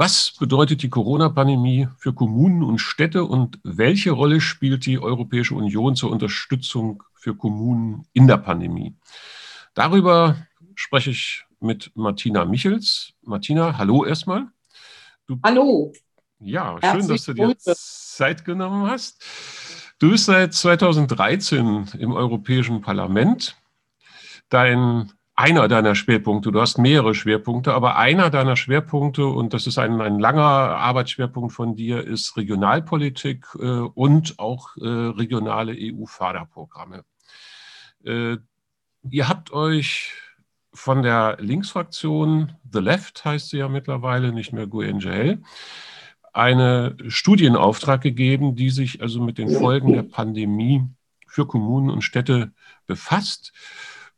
Was 0.00 0.32
bedeutet 0.32 0.82
die 0.82 0.88
Corona-Pandemie 0.88 1.86
für 1.98 2.14
Kommunen 2.14 2.62
und 2.62 2.78
Städte 2.78 3.22
und 3.22 3.60
welche 3.64 4.12
Rolle 4.12 4.40
spielt 4.40 4.86
die 4.86 4.98
Europäische 4.98 5.54
Union 5.54 5.94
zur 5.94 6.10
Unterstützung 6.10 7.02
für 7.12 7.36
Kommunen 7.36 8.06
in 8.14 8.26
der 8.26 8.38
Pandemie? 8.38 8.96
Darüber 9.74 10.36
spreche 10.74 11.10
ich 11.10 11.44
mit 11.60 11.92
Martina 11.94 12.46
Michels. 12.46 13.12
Martina, 13.20 13.76
hallo 13.76 14.06
erstmal. 14.06 14.46
Du, 15.26 15.38
hallo. 15.44 15.92
Ja, 16.38 16.78
schön, 16.80 17.06
dass 17.06 17.26
du 17.26 17.34
dir 17.34 17.54
Zeit 17.58 18.46
genommen 18.46 18.90
hast. 18.90 19.22
Du 19.98 20.12
bist 20.12 20.24
seit 20.24 20.54
2013 20.54 21.90
im 21.98 22.12
Europäischen 22.12 22.80
Parlament. 22.80 23.54
Dein 24.48 25.12
einer 25.40 25.68
deiner 25.68 25.94
Schwerpunkte, 25.94 26.52
du 26.52 26.60
hast 26.60 26.76
mehrere 26.76 27.14
Schwerpunkte, 27.14 27.72
aber 27.72 27.96
einer 27.96 28.28
deiner 28.28 28.56
Schwerpunkte, 28.56 29.24
und 29.24 29.54
das 29.54 29.66
ist 29.66 29.78
ein, 29.78 29.98
ein 30.02 30.18
langer 30.18 30.42
Arbeitsschwerpunkt 30.42 31.52
von 31.52 31.76
dir, 31.76 32.06
ist 32.06 32.36
Regionalpolitik 32.36 33.46
äh, 33.58 33.64
und 33.64 34.38
auch 34.38 34.76
äh, 34.76 34.86
regionale 34.86 35.74
EU-Förderprogramme. 35.74 37.04
Äh, 38.04 38.36
ihr 39.10 39.28
habt 39.30 39.50
euch 39.50 40.12
von 40.74 41.02
der 41.02 41.38
Linksfraktion, 41.40 42.52
The 42.70 42.80
Left 42.80 43.24
heißt 43.24 43.48
sie 43.48 43.58
ja 43.58 43.68
mittlerweile, 43.68 44.32
nicht 44.32 44.52
mehr 44.52 44.66
GUNGL, 44.66 45.42
eine 46.34 46.96
Studie 47.08 47.46
in 47.46 47.56
Auftrag 47.56 48.02
gegeben, 48.02 48.56
die 48.56 48.68
sich 48.68 49.00
also 49.00 49.22
mit 49.22 49.38
den 49.38 49.48
Folgen 49.48 49.94
der 49.94 50.02
Pandemie 50.02 50.84
für 51.26 51.46
Kommunen 51.46 51.88
und 51.88 52.02
Städte 52.02 52.52
befasst. 52.86 53.52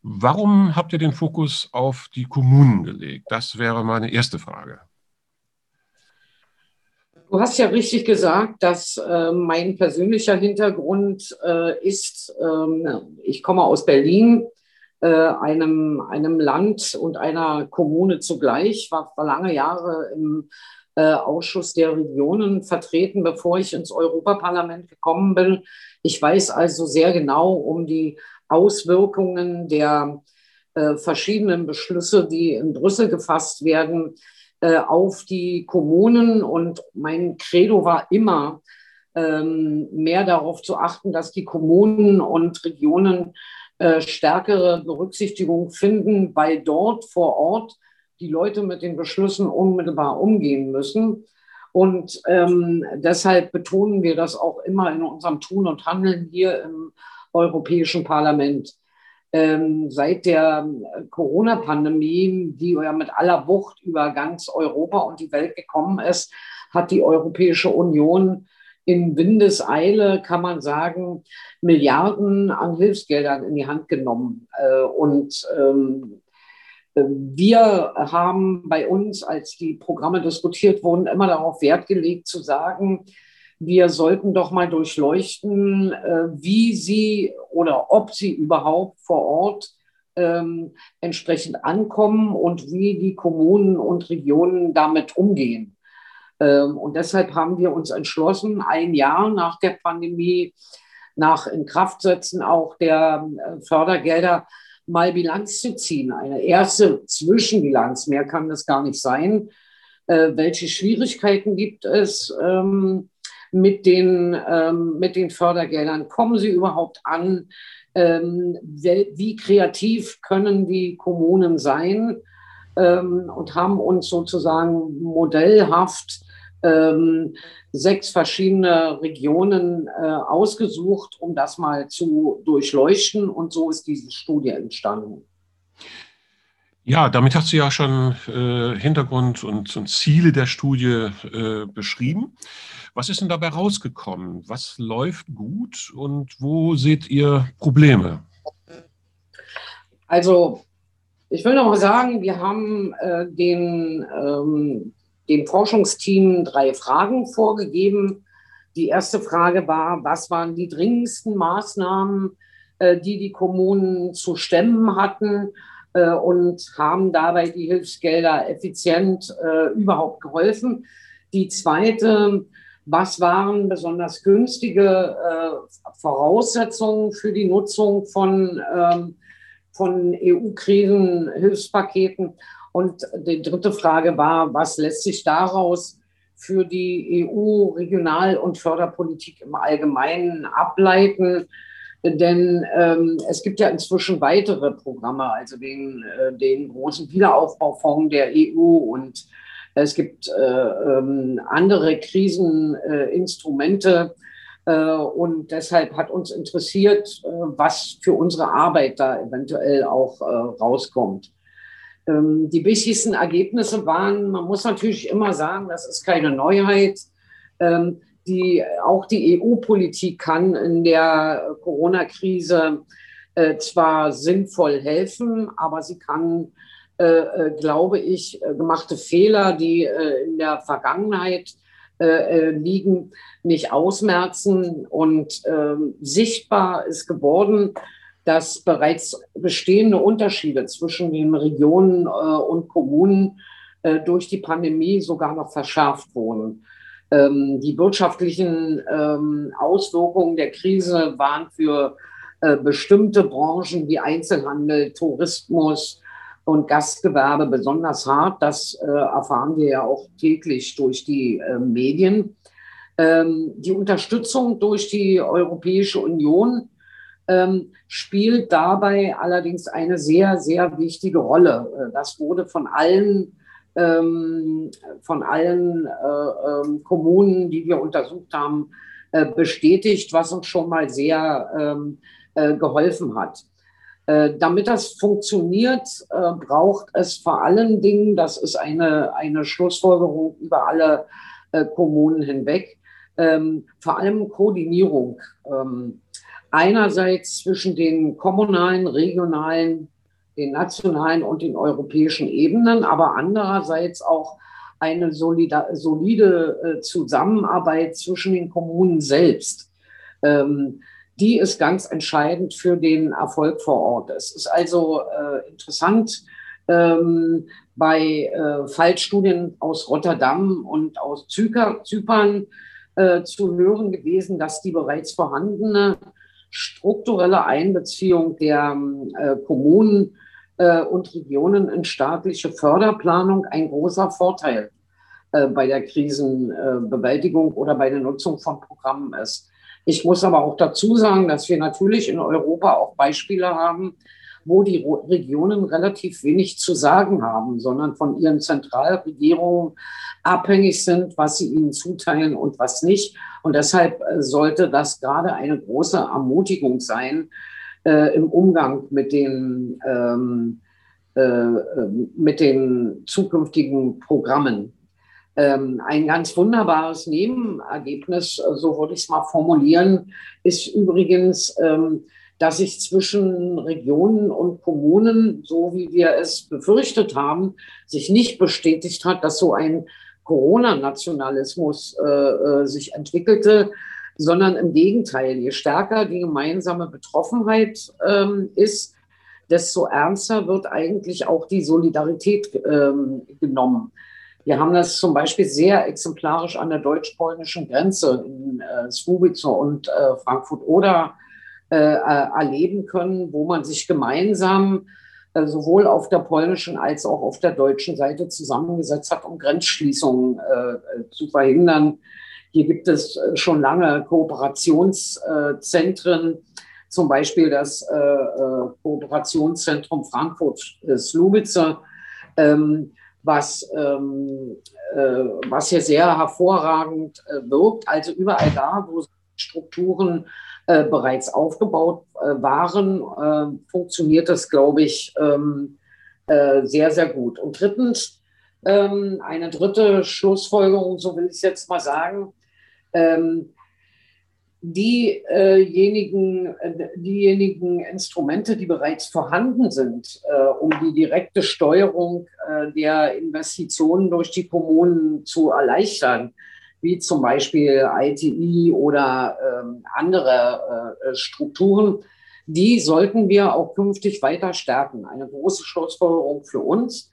Warum 0.02 0.74
habt 0.74 0.92
ihr 0.92 0.98
den 0.98 1.12
Fokus 1.12 1.68
auf 1.72 2.08
die 2.14 2.24
Kommunen 2.24 2.82
gelegt? 2.82 3.26
Das 3.28 3.56
wäre 3.56 3.84
meine 3.84 4.12
erste 4.12 4.38
Frage. 4.38 4.80
Du 7.30 7.40
hast 7.40 7.56
ja 7.56 7.68
richtig 7.68 8.04
gesagt, 8.04 8.62
dass 8.62 8.98
äh, 8.98 9.32
mein 9.32 9.78
persönlicher 9.78 10.34
Hintergrund 10.34 11.34
äh, 11.42 11.78
ist, 11.86 12.34
ähm, 12.42 13.16
ich 13.22 13.42
komme 13.42 13.62
aus 13.62 13.86
Berlin, 13.86 14.46
äh, 15.00 15.06
einem, 15.06 16.02
einem 16.10 16.38
Land 16.38 16.94
und 17.00 17.16
einer 17.16 17.66
Kommune 17.66 18.18
zugleich, 18.18 18.88
war, 18.90 19.12
war 19.16 19.24
lange 19.24 19.54
Jahre 19.54 20.10
im 20.14 20.50
äh, 20.94 21.14
Ausschuss 21.14 21.72
der 21.72 21.96
Regionen 21.96 22.64
vertreten, 22.64 23.22
bevor 23.22 23.58
ich 23.58 23.72
ins 23.72 23.92
Europaparlament 23.92 24.88
gekommen 24.88 25.34
bin. 25.34 25.62
Ich 26.02 26.20
weiß 26.20 26.50
also 26.50 26.86
sehr 26.86 27.12
genau 27.12 27.54
um 27.54 27.86
die 27.86 28.18
Auswirkungen 28.52 29.68
der 29.68 30.22
äh, 30.74 30.96
verschiedenen 30.96 31.66
Beschlüsse, 31.66 32.28
die 32.28 32.54
in 32.54 32.72
Brüssel 32.72 33.08
gefasst 33.08 33.64
werden, 33.64 34.14
äh, 34.60 34.76
auf 34.76 35.24
die 35.24 35.66
Kommunen. 35.66 36.42
Und 36.42 36.82
mein 36.94 37.36
Credo 37.38 37.84
war 37.84 38.06
immer, 38.10 38.62
ähm, 39.14 39.88
mehr 39.92 40.24
darauf 40.24 40.62
zu 40.62 40.76
achten, 40.76 41.12
dass 41.12 41.32
die 41.32 41.44
Kommunen 41.44 42.20
und 42.20 42.64
Regionen 42.64 43.34
äh, 43.78 44.00
stärkere 44.00 44.82
Berücksichtigung 44.84 45.70
finden, 45.70 46.34
weil 46.34 46.62
dort 46.62 47.04
vor 47.04 47.36
Ort 47.36 47.76
die 48.20 48.28
Leute 48.28 48.62
mit 48.62 48.82
den 48.82 48.96
Beschlüssen 48.96 49.46
unmittelbar 49.48 50.20
umgehen 50.20 50.70
müssen. 50.70 51.26
Und 51.72 52.20
ähm, 52.28 52.84
deshalb 52.94 53.50
betonen 53.50 54.02
wir 54.02 54.14
das 54.14 54.36
auch 54.36 54.60
immer 54.60 54.92
in 54.92 55.02
unserem 55.02 55.40
Tun 55.40 55.66
und 55.66 55.84
Handeln 55.86 56.28
hier 56.30 56.62
im 56.62 56.92
Europäischen 57.32 58.04
Parlament. 58.04 58.74
Ähm, 59.34 59.90
seit 59.90 60.26
der 60.26 60.68
äh, 60.68 61.02
Corona-Pandemie, 61.10 62.52
die 62.54 62.72
ja 62.72 62.92
mit 62.92 63.08
aller 63.14 63.48
Wucht 63.48 63.82
über 63.82 64.10
ganz 64.10 64.48
Europa 64.50 64.98
und 64.98 65.20
die 65.20 65.32
Welt 65.32 65.56
gekommen 65.56 65.98
ist, 66.00 66.32
hat 66.70 66.90
die 66.90 67.02
Europäische 67.02 67.70
Union 67.70 68.46
in 68.84 69.16
Windeseile, 69.16 70.20
kann 70.22 70.42
man 70.42 70.60
sagen, 70.60 71.24
Milliarden 71.60 72.50
an 72.50 72.76
Hilfsgeldern 72.76 73.44
in 73.44 73.54
die 73.54 73.66
Hand 73.66 73.88
genommen. 73.88 74.48
Äh, 74.58 74.82
und 74.82 75.46
ähm, 75.56 76.20
wir 76.94 77.94
haben 77.96 78.68
bei 78.68 78.86
uns, 78.86 79.22
als 79.22 79.56
die 79.56 79.74
Programme 79.74 80.20
diskutiert 80.20 80.82
wurden, 80.82 81.06
immer 81.06 81.26
darauf 81.26 81.62
Wert 81.62 81.86
gelegt 81.86 82.26
zu 82.26 82.42
sagen, 82.42 83.06
wir 83.64 83.88
sollten 83.88 84.34
doch 84.34 84.50
mal 84.50 84.68
durchleuchten, 84.68 85.92
äh, 85.92 86.28
wie 86.34 86.74
sie 86.74 87.34
oder 87.50 87.92
ob 87.92 88.12
sie 88.12 88.32
überhaupt 88.32 89.00
vor 89.00 89.24
Ort 89.24 89.70
ähm, 90.16 90.74
entsprechend 91.00 91.64
ankommen 91.64 92.34
und 92.34 92.70
wie 92.70 92.98
die 92.98 93.14
Kommunen 93.14 93.76
und 93.76 94.10
Regionen 94.10 94.74
damit 94.74 95.16
umgehen. 95.16 95.76
Ähm, 96.40 96.76
und 96.76 96.96
deshalb 96.96 97.34
haben 97.34 97.58
wir 97.58 97.72
uns 97.72 97.90
entschlossen, 97.90 98.62
ein 98.62 98.94
Jahr 98.94 99.30
nach 99.30 99.58
der 99.60 99.78
Pandemie, 99.82 100.54
nach 101.14 101.46
Inkraftsetzen 101.46 102.42
auch 102.42 102.76
der 102.78 103.28
äh, 103.38 103.60
Fördergelder, 103.62 104.46
mal 104.86 105.12
Bilanz 105.12 105.60
zu 105.60 105.76
ziehen. 105.76 106.12
Eine 106.12 106.42
erste 106.42 107.06
Zwischenbilanz, 107.06 108.08
mehr 108.08 108.24
kann 108.24 108.48
das 108.48 108.66
gar 108.66 108.82
nicht 108.82 109.00
sein. 109.00 109.50
Äh, 110.06 110.32
welche 110.34 110.66
Schwierigkeiten 110.66 111.56
gibt 111.56 111.84
es? 111.84 112.34
Ähm, 112.42 113.08
mit 113.52 113.86
den, 113.86 114.36
ähm, 114.48 114.98
mit 114.98 115.16
den 115.16 115.30
Fördergeldern? 115.30 116.08
Kommen 116.08 116.38
sie 116.38 116.50
überhaupt 116.50 117.00
an? 117.04 117.48
Ähm, 117.94 118.58
wie, 118.62 119.36
kreativ 119.36 120.20
können 120.22 120.66
die 120.66 120.96
Kommunen 120.96 121.58
sein? 121.58 122.16
Ähm, 122.76 123.30
und 123.34 123.54
haben 123.54 123.78
uns 123.78 124.08
sozusagen 124.08 125.00
modellhaft 125.02 126.22
ähm, 126.62 127.34
sechs 127.72 128.10
verschiedene 128.10 129.00
Regionen 129.02 129.88
äh, 129.88 130.06
ausgesucht, 130.06 131.16
um 131.20 131.34
das 131.34 131.58
mal 131.58 131.88
zu 131.88 132.40
durchleuchten. 132.44 133.28
Und 133.28 133.52
so 133.52 133.68
ist 133.68 133.86
diese 133.86 134.10
Studie 134.10 134.50
entstanden. 134.50 135.24
Ja, 136.84 137.08
damit 137.08 137.36
hast 137.36 137.52
du 137.52 137.56
ja 137.56 137.70
schon 137.70 138.16
äh, 138.26 138.76
Hintergrund 138.76 139.44
und, 139.44 139.76
und, 139.76 139.88
Ziele 139.88 140.32
der 140.32 140.46
Studie 140.46 141.10
äh, 141.32 141.64
beschrieben. 141.66 142.36
Was 142.94 143.08
ist 143.08 143.20
denn 143.20 143.28
dabei 143.28 143.48
rausgekommen? 143.48 144.42
Was 144.48 144.74
läuft 144.78 145.26
gut 145.32 145.92
und 145.94 146.34
wo 146.40 146.74
seht 146.74 147.08
ihr 147.08 147.48
Probleme? 147.58 148.24
Also, 150.08 150.64
ich 151.30 151.44
will 151.44 151.54
noch 151.54 151.66
mal 151.66 151.76
sagen, 151.76 152.20
wir 152.20 152.40
haben 152.40 152.92
äh, 153.00 153.26
den, 153.30 154.04
ähm, 154.20 154.92
dem 155.28 155.46
Forschungsteam 155.46 156.44
drei 156.44 156.74
Fragen 156.74 157.28
vorgegeben. 157.28 158.24
Die 158.74 158.88
erste 158.88 159.20
Frage 159.20 159.68
war, 159.68 160.02
was 160.02 160.30
waren 160.30 160.56
die 160.56 160.68
dringendsten 160.68 161.36
Maßnahmen, 161.36 162.36
äh, 162.80 163.00
die 163.00 163.18
die 163.18 163.30
Kommunen 163.30 164.14
zu 164.14 164.34
stemmen 164.34 164.96
hatten? 164.96 165.52
Äh, 165.94 166.10
und 166.10 166.72
haben 166.78 167.12
dabei 167.12 167.48
die 167.48 167.66
Hilfsgelder 167.66 168.48
effizient 168.48 169.36
äh, 169.42 169.72
überhaupt 169.74 170.22
geholfen. 170.22 170.86
Die 171.34 171.48
zweite, 171.48 172.46
was 172.86 173.20
waren 173.20 173.68
besonders 173.68 174.22
günstige 174.22 175.16
äh, 175.16 175.50
Voraussetzungen 175.98 177.12
für 177.12 177.32
die 177.32 177.44
Nutzung 177.44 178.06
von, 178.06 178.62
ähm, 178.74 179.16
von 179.72 180.16
EU-Krisenhilfspaketen? 180.20 182.32
Und 182.72 183.02
die 183.14 183.42
dritte 183.42 183.72
Frage 183.72 184.16
war, 184.16 184.54
was 184.54 184.78
lässt 184.78 185.02
sich 185.02 185.22
daraus 185.24 185.98
für 186.34 186.64
die 186.64 187.28
EU-Regional- 187.28 188.38
und 188.38 188.56
Förderpolitik 188.56 189.42
im 189.42 189.54
Allgemeinen 189.54 190.46
ableiten? 190.46 191.48
Denn 192.04 192.66
ähm, 192.76 193.18
es 193.28 193.42
gibt 193.42 193.60
ja 193.60 193.68
inzwischen 193.68 194.20
weitere 194.20 194.72
Programme, 194.72 195.32
also 195.32 195.56
den, 195.56 196.04
äh, 196.18 196.32
den 196.36 196.68
großen 196.68 197.08
Wiederaufbaufonds 197.12 198.10
der 198.10 198.32
EU 198.34 198.92
und 198.92 199.24
es 199.74 199.94
gibt 199.94 200.28
äh, 200.28 200.32
ähm, 200.42 201.40
andere 201.48 201.98
Kriseninstrumente. 201.98 204.14
Äh, 204.64 204.94
und 204.94 205.50
deshalb 205.50 205.96
hat 205.96 206.08
uns 206.10 206.30
interessiert, 206.30 207.20
äh, 207.24 207.28
was 207.56 207.98
für 208.02 208.12
unsere 208.12 208.52
Arbeit 208.52 209.00
da 209.00 209.20
eventuell 209.20 209.82
auch 209.84 210.20
äh, 210.20 210.24
rauskommt. 210.60 211.32
Ähm, 212.06 212.48
die 212.50 212.64
wichtigsten 212.64 213.14
Ergebnisse 213.14 213.84
waren, 213.86 214.30
man 214.30 214.44
muss 214.44 214.62
natürlich 214.64 215.08
immer 215.08 215.32
sagen, 215.32 215.68
das 215.68 215.88
ist 215.88 216.04
keine 216.04 216.30
Neuheit. 216.30 217.00
Ähm, 217.60 218.02
die 218.26 218.64
auch 218.84 219.06
die 219.06 219.40
EU-Politik 219.40 220.18
kann 220.18 220.54
in 220.54 220.84
der 220.84 221.56
Corona-Krise 221.62 222.82
äh, 223.34 223.56
zwar 223.58 224.12
sinnvoll 224.12 224.80
helfen, 224.80 225.50
aber 225.56 225.82
sie 225.82 225.98
kann, 225.98 226.52
äh, 226.98 227.04
äh 227.04 227.56
glaube 227.58 227.98
ich, 227.98 228.42
äh, 228.42 228.54
gemachte 228.54 228.96
Fehler, 228.96 229.54
die 229.54 229.84
äh, 229.84 230.24
in 230.24 230.38
der 230.38 230.60
Vergangenheit 230.60 231.50
äh, 231.98 232.50
liegen, 232.50 233.12
nicht 233.42 233.72
ausmerzen. 233.72 234.86
Und 234.86 235.42
ähm, 235.46 235.94
sichtbar 236.00 236.86
ist 236.86 237.06
geworden, 237.06 237.74
dass 238.24 238.60
bereits 238.60 239.20
bestehende 239.34 239.96
Unterschiede 239.96 240.66
zwischen 240.66 241.12
den 241.12 241.34
Regionen 241.34 242.06
und 242.06 242.68
Kommunen 242.68 243.40
durch 244.04 244.28
die 244.28 244.38
Pandemie 244.38 245.00
sogar 245.00 245.34
noch 245.34 245.50
verschärft 245.50 246.14
wurden. 246.14 246.64
Ähm, 247.12 247.60
die 247.60 247.76
wirtschaftlichen 247.76 248.80
ähm, 248.90 249.52
Auswirkungen 249.58 250.34
der 250.34 250.50
Krise 250.50 251.12
waren 251.18 251.50
für 251.50 251.94
äh, 252.40 252.56
bestimmte 252.56 253.24
Branchen 253.24 253.86
wie 253.86 253.98
Einzelhandel, 253.98 254.94
Tourismus 254.94 256.00
und 256.46 256.66
Gastgewerbe 256.66 257.46
besonders 257.46 258.06
hart. 258.06 258.40
Das 258.40 258.78
äh, 258.82 258.86
erfahren 258.86 259.58
wir 259.58 259.68
ja 259.68 259.82
auch 259.82 260.08
täglich 260.18 260.74
durch 260.74 261.04
die 261.04 261.38
äh, 261.38 261.58
Medien. 261.58 262.34
Ähm, 262.96 263.52
die 263.58 263.72
Unterstützung 263.72 264.58
durch 264.58 264.88
die 264.88 265.20
Europäische 265.20 266.00
Union 266.00 266.68
spielt 267.86 268.52
dabei 268.52 269.14
allerdings 269.16 269.68
eine 269.68 269.96
sehr, 269.96 270.38
sehr 270.38 270.76
wichtige 270.76 271.18
Rolle. 271.18 271.90
Das 271.94 272.18
wurde 272.18 272.46
von 272.46 272.66
allen, 272.66 273.36
von 273.74 275.22
allen 275.22 275.86
äh, 275.86 275.90
ähm, 275.90 276.84
Kommunen, 276.84 277.50
die 277.50 277.64
wir 277.64 277.80
untersucht 277.80 278.32
haben, 278.32 278.70
äh, 279.12 279.26
bestätigt, 279.26 280.12
was 280.12 280.32
uns 280.32 280.46
schon 280.46 280.68
mal 280.68 280.90
sehr 280.90 281.50
ähm, 281.58 281.98
äh, 282.34 282.54
geholfen 282.54 283.18
hat. 283.18 283.44
Damit 284.04 284.66
das 284.66 284.94
funktioniert, 284.94 285.86
braucht 286.10 286.88
es 286.92 287.18
vor 287.18 287.44
allen 287.44 287.80
Dingen, 287.80 288.16
das 288.16 288.36
ist 288.36 288.56
eine, 288.56 289.14
eine 289.14 289.44
Schlussfolgerung 289.44 290.36
über 290.40 290.66
alle 290.66 291.06
Kommunen 291.76 292.20
hinweg, 292.20 292.78
ähm, 293.16 293.66
vor 293.78 294.00
allem 294.00 294.28
Koordinierung. 294.28 295.20
Ähm, 295.46 296.00
einerseits 296.50 297.38
zwischen 297.38 297.76
den 297.76 298.16
kommunalen, 298.16 298.88
regionalen, 298.88 299.88
den 300.36 300.52
nationalen 300.52 301.22
und 301.22 301.42
den 301.42 301.56
europäischen 301.56 302.28
Ebenen, 302.28 302.84
aber 302.84 303.16
andererseits 303.16 304.02
auch 304.02 304.38
eine 304.78 305.12
solide, 305.12 306.60
äh, 306.64 306.80
Zusammenarbeit 306.80 307.96
zwischen 307.96 308.32
den 308.32 308.50
Kommunen 308.50 309.00
selbst. 309.00 309.70
Ähm, 310.22 310.80
die 311.20 311.38
ist 311.38 311.58
ganz 311.58 311.86
entscheidend 311.90 312.54
für 312.54 312.76
den 312.76 313.12
Erfolg 313.12 313.62
vor 313.62 313.80
Ort. 313.80 314.10
Es 314.10 314.34
ist 314.34 314.48
also 314.48 315.02
äh, 315.02 315.48
interessant, 315.48 316.24
ähm, 316.66 317.46
bei 317.76 318.26
äh, 318.26 318.66
Fallstudien 318.66 319.56
aus 319.60 319.88
Rotterdam 319.88 320.66
und 320.66 321.00
aus 321.00 321.26
Zypern 321.28 322.46
zu 323.24 323.56
hören 323.56 323.90
gewesen, 323.90 324.38
dass 324.38 324.60
die 324.60 324.70
bereits 324.70 325.12
vorhandene 325.12 325.96
strukturelle 326.52 327.46
Einbeziehung 327.46 328.36
der 328.36 328.76
äh, 329.18 329.36
Kommunen 329.46 330.16
äh, 330.58 330.82
und 330.82 331.12
Regionen 331.14 331.70
in 331.70 331.82
staatliche 331.82 332.52
Förderplanung 332.52 333.46
ein 333.46 333.70
großer 333.70 334.10
Vorteil 334.10 334.70
äh, 335.32 335.46
bei 335.46 335.66
der 335.66 335.82
Krisenbewältigung 335.84 337.52
oder 337.54 337.74
bei 337.74 337.88
der 337.88 338.00
Nutzung 338.00 338.38
von 338.38 338.60
Programmen 338.60 339.14
ist. 339.14 339.48
Ich 339.86 340.04
muss 340.04 340.22
aber 340.22 340.44
auch 340.44 340.56
dazu 340.56 340.94
sagen, 340.96 341.26
dass 341.26 341.48
wir 341.48 341.56
natürlich 341.56 342.10
in 342.10 342.20
Europa 342.20 342.74
auch 342.74 342.94
Beispiele 342.96 343.48
haben, 343.48 343.96
wo 344.44 344.62
die 344.62 344.84
Regionen 345.08 345.64
relativ 345.64 346.22
wenig 346.24 346.58
zu 346.58 346.74
sagen 346.74 347.22
haben, 347.22 347.60
sondern 347.60 347.96
von 347.96 348.18
ihren 348.18 348.40
Zentralregierungen 348.40 349.72
abhängig 350.22 350.84
sind, 350.84 351.16
was 351.16 351.38
sie 351.38 351.52
ihnen 351.52 351.72
zuteilen 351.72 352.34
und 352.34 352.58
was 352.58 352.82
nicht. 352.82 353.16
Und 353.42 353.54
deshalb 353.54 354.00
äh, 354.00 354.22
sollte 354.22 354.68
das 354.68 355.00
gerade 355.00 355.32
eine 355.32 355.58
große 355.58 355.96
Ermutigung 355.96 356.80
sein 356.80 357.30
äh, 357.84 358.14
im 358.14 358.30
Umgang 358.30 358.84
mit 358.90 359.12
den, 359.12 359.80
ähm, 359.88 360.60
äh, 361.14 361.46
mit 362.16 362.40
den 362.40 363.02
zukünftigen 363.06 363.98
Programmen. 364.00 364.72
Ähm, 365.34 365.80
ein 365.86 366.06
ganz 366.06 366.36
wunderbares 366.36 367.06
Nebenergebnis, 367.06 368.36
so 368.54 368.78
würde 368.78 368.94
ich 368.94 369.00
es 369.00 369.08
mal 369.08 369.22
formulieren, 369.22 370.12
ist 370.44 370.66
übrigens, 370.68 371.56
ähm, 371.62 372.04
dass 372.38 372.56
sich 372.56 372.80
zwischen 372.80 373.58
Regionen 373.58 374.30
und 374.30 374.62
Kommunen, 374.62 375.42
so 375.44 375.72
wie 375.74 375.92
wir 375.92 376.16
es 376.16 376.42
befürchtet 376.42 377.14
haben, 377.14 377.54
sich 377.86 378.10
nicht 378.10 378.38
bestätigt 378.38 379.04
hat, 379.04 379.22
dass 379.22 379.38
so 379.38 379.54
ein 379.54 379.86
Corona-Nationalismus 380.24 381.96
äh, 382.04 382.08
äh, 382.08 382.66
sich 382.66 382.94
entwickelte, 382.94 383.70
sondern 384.16 384.56
im 384.56 384.72
Gegenteil, 384.72 385.36
je 385.36 385.50
stärker 385.50 386.04
die 386.04 386.20
gemeinsame 386.20 386.88
Betroffenheit 386.88 387.92
ähm, 388.06 388.50
ist, 388.54 388.94
desto 389.50 389.86
ernster 389.86 390.46
wird 390.46 390.66
eigentlich 390.66 391.26
auch 391.26 391.46
die 391.46 391.62
Solidarität 391.62 392.48
ähm, 392.54 393.22
genommen. 393.40 393.92
Wir 394.44 394.58
haben 394.58 394.72
das 394.72 394.96
zum 394.96 395.14
Beispiel 395.14 395.44
sehr 395.44 395.86
exemplarisch 395.86 396.56
an 396.56 396.70
der 396.70 396.80
deutsch-polnischen 396.80 397.68
Grenze 397.68 398.24
in 398.26 398.60
äh, 398.60 398.90
Słubice 398.90 399.44
und 399.44 399.88
äh, 399.88 400.16
Frankfurt-Oder 400.24 401.14
äh, 401.14 401.31
äh, 401.72 401.74
erleben 401.74 402.86
können, 402.86 403.32
wo 403.32 403.46
man 403.46 403.64
sich 403.64 403.88
gemeinsam 403.88 404.86
äh, 405.32 405.46
sowohl 405.46 405.86
auf 405.86 406.10
der 406.10 406.18
polnischen 406.18 406.76
als 406.76 407.06
auch 407.06 407.22
auf 407.22 407.40
der 407.40 407.52
deutschen 407.52 407.96
Seite 407.96 408.28
zusammengesetzt 408.28 409.10
hat, 409.10 409.24
um 409.24 409.38
Grenzschließungen 409.38 410.38
äh, 410.38 410.74
zu 411.10 411.28
verhindern. 411.28 411.98
Hier 412.50 412.66
gibt 412.66 412.88
es 412.88 413.16
äh, 413.16 413.34
schon 413.38 413.62
lange 413.62 414.04
Kooperationszentren, 414.04 416.36
zum 416.90 417.08
Beispiel 417.08 417.48
das 417.48 417.80
äh, 417.80 418.16
Kooperationszentrum 418.82 420.04
Frankfurt-Slubice, 420.04 421.78
ähm, 422.36 422.92
was, 423.22 423.66
ähm, 423.74 424.58
äh, 424.94 425.24
was 425.48 425.70
hier 425.70 425.80
sehr 425.80 426.18
hervorragend 426.18 427.24
wirkt. 427.46 427.88
Also 427.88 428.12
überall 428.12 428.50
da, 428.54 428.86
wo 428.90 429.02
Strukturen 429.36 430.26
äh, 430.66 430.84
bereits 430.84 431.32
aufgebaut 431.32 432.06
äh, 432.14 432.40
waren, 432.40 433.00
äh, 433.00 433.58
funktioniert 433.70 434.28
das, 434.28 434.48
glaube 434.48 434.82
ich, 434.82 435.12
ähm, 435.18 435.78
äh, 436.26 436.64
sehr, 436.64 436.92
sehr 436.92 437.08
gut. 437.08 437.40
Und 437.40 437.60
drittens, 437.60 438.22
ähm, 438.64 439.20
eine 439.24 439.50
dritte 439.50 440.04
Schlussfolgerung, 440.04 441.00
so 441.00 441.16
will 441.16 441.26
ich 441.26 441.32
es 441.32 441.42
jetzt 441.42 441.68
mal 441.68 441.80
sagen, 441.80 442.32
ähm, 442.92 443.54
diejenigen, 444.60 446.46
äh, 446.60 446.90
diejenigen 446.94 447.80
Instrumente, 447.80 448.56
die 448.56 448.66
bereits 448.66 449.08
vorhanden 449.08 449.72
sind, 449.72 450.20
äh, 450.30 450.44
um 450.60 450.70
die 450.80 450.92
direkte 450.94 451.42
Steuerung 451.42 452.28
der 452.76 453.16
Investitionen 453.16 454.10
durch 454.10 454.30
die 454.30 454.46
Kommunen 454.46 455.24
zu 455.24 455.50
erleichtern, 455.50 456.34
wie 456.82 456.98
zum 456.98 457.22
Beispiel 457.22 457.88
ITI 457.98 458.72
oder 458.72 459.38
ähm, 459.40 459.84
andere 459.94 460.96
äh, 461.00 461.14
Strukturen, 461.14 462.00
die 462.46 462.80
sollten 462.80 463.28
wir 463.28 463.54
auch 463.54 463.74
künftig 463.74 464.20
weiter 464.20 464.52
stärken. 464.52 465.06
Eine 465.06 465.28
große 465.28 465.64
Schlussfolgerung 465.64 466.44
für 466.44 466.58
uns. 466.58 467.10